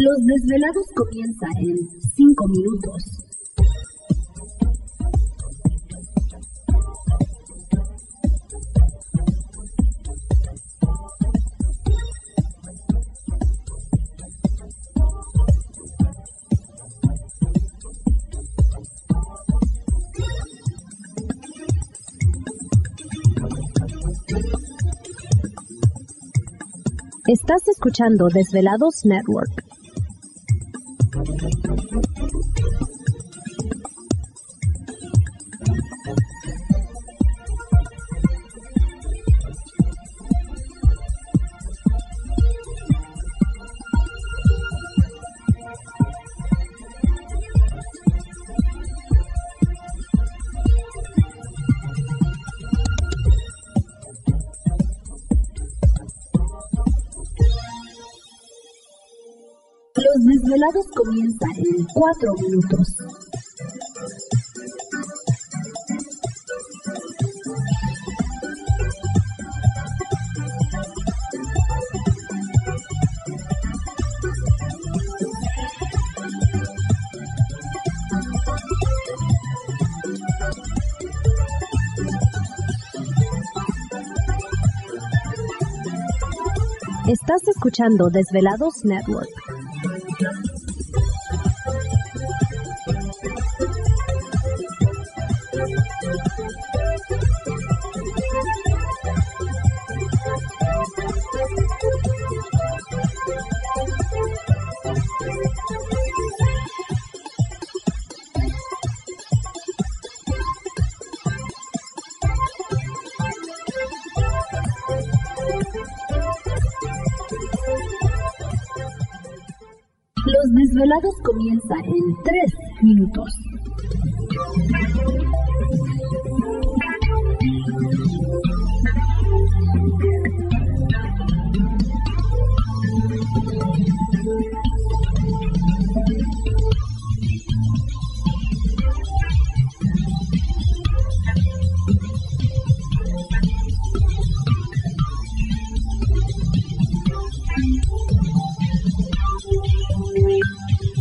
Los 0.00 0.16
desvelados 0.24 0.86
comienzan 0.94 1.50
en 1.58 1.76
5 2.14 2.48
minutos. 2.48 3.28
Estás 27.26 27.66
escuchando 27.68 28.28
Desvelados 28.32 29.04
Network. 29.04 29.67
Desvelados 60.20 60.86
comienzan 60.96 61.50
en 61.56 61.86
4 61.94 62.34
minutos. 62.42 62.94
Estás 87.06 87.46
escuchando 87.48 88.10
Desvelados 88.10 88.84
Network. 88.84 89.47
Yeah. 90.20 90.57
Desvelados 120.78 121.14
comienzan 121.24 121.84
en 121.84 122.16
3 122.24 122.54
minutos. 122.82 123.34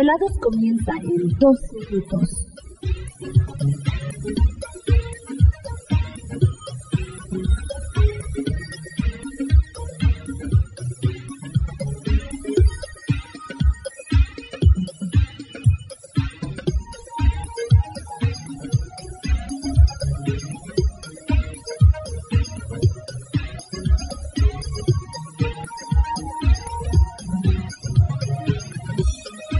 Los 0.00 0.06
desvelados 0.06 0.38
comienzan 0.40 0.98
en 0.98 1.28
2 1.38 1.56
minutos. 1.90 2.49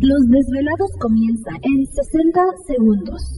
Los 0.00 0.28
desvelados 0.28 0.92
comienzan 1.00 1.56
en 1.62 1.84
60 1.84 2.40
segundos. 2.68 3.37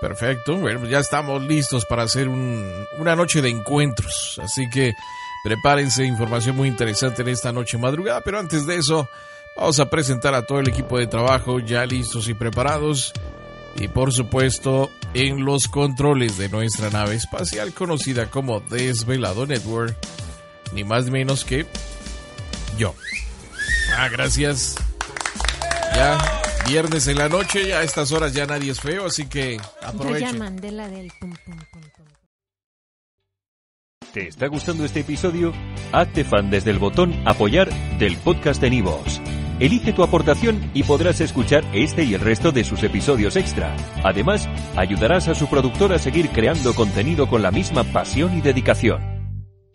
Perfecto, 0.00 0.56
bueno, 0.56 0.86
ya 0.86 1.00
estamos 1.00 1.42
listos 1.42 1.84
para 1.84 2.04
hacer 2.04 2.28
un, 2.28 2.86
una 2.98 3.16
noche 3.16 3.42
de 3.42 3.48
encuentros, 3.48 4.40
así 4.40 4.70
que 4.70 4.94
prepárense, 5.42 6.04
información 6.04 6.54
muy 6.56 6.68
interesante 6.68 7.22
en 7.22 7.28
esta 7.28 7.52
noche 7.52 7.78
madrugada, 7.78 8.20
pero 8.20 8.38
antes 8.38 8.64
de 8.64 8.76
eso 8.76 9.08
vamos 9.56 9.80
a 9.80 9.90
presentar 9.90 10.34
a 10.34 10.46
todo 10.46 10.60
el 10.60 10.68
equipo 10.68 10.98
de 10.98 11.08
trabajo 11.08 11.58
ya 11.58 11.84
listos 11.84 12.28
y 12.28 12.34
preparados. 12.34 13.12
Y 13.76 13.86
por 13.88 14.12
supuesto 14.12 14.90
en 15.14 15.44
los 15.44 15.68
controles 15.68 16.36
de 16.36 16.48
nuestra 16.48 16.90
nave 16.90 17.14
espacial 17.14 17.72
conocida 17.72 18.26
como 18.26 18.60
Desvelado 18.60 19.46
Network, 19.46 19.96
ni 20.72 20.84
más 20.84 21.04
ni 21.04 21.10
menos 21.12 21.44
que 21.44 21.66
yo. 22.76 22.94
Ah, 23.96 24.08
gracias. 24.08 24.74
Ya 25.94 26.37
viernes 26.68 27.08
en 27.08 27.18
la 27.18 27.28
noche, 27.28 27.68
ya 27.68 27.80
a 27.80 27.82
estas 27.82 28.12
horas 28.12 28.32
ya 28.32 28.46
nadie 28.46 28.72
es 28.72 28.80
feo, 28.80 29.06
así 29.06 29.26
que 29.26 29.58
aprovechen. 29.82 30.38
Mandela 30.38 30.88
del 30.88 31.10
pum, 31.18 31.34
pum, 31.44 31.56
pum, 31.72 31.82
pum. 31.96 32.06
¿Te 34.12 34.28
está 34.28 34.46
gustando 34.46 34.84
este 34.84 35.00
episodio? 35.00 35.52
Hazte 35.92 36.24
fan 36.24 36.50
desde 36.50 36.70
el 36.70 36.78
botón 36.78 37.14
Apoyar 37.26 37.68
del 37.98 38.16
podcast 38.16 38.60
de 38.60 38.70
Nivos. 38.70 39.20
Elige 39.60 39.92
tu 39.92 40.02
aportación 40.02 40.70
y 40.72 40.84
podrás 40.84 41.20
escuchar 41.20 41.64
este 41.72 42.04
y 42.04 42.14
el 42.14 42.20
resto 42.20 42.52
de 42.52 42.64
sus 42.64 42.82
episodios 42.84 43.36
extra. 43.36 43.74
Además, 44.04 44.48
ayudarás 44.76 45.28
a 45.28 45.34
su 45.34 45.48
productor 45.48 45.92
a 45.92 45.98
seguir 45.98 46.30
creando 46.30 46.74
contenido 46.74 47.28
con 47.28 47.42
la 47.42 47.50
misma 47.50 47.84
pasión 47.84 48.38
y 48.38 48.40
dedicación. 48.40 49.07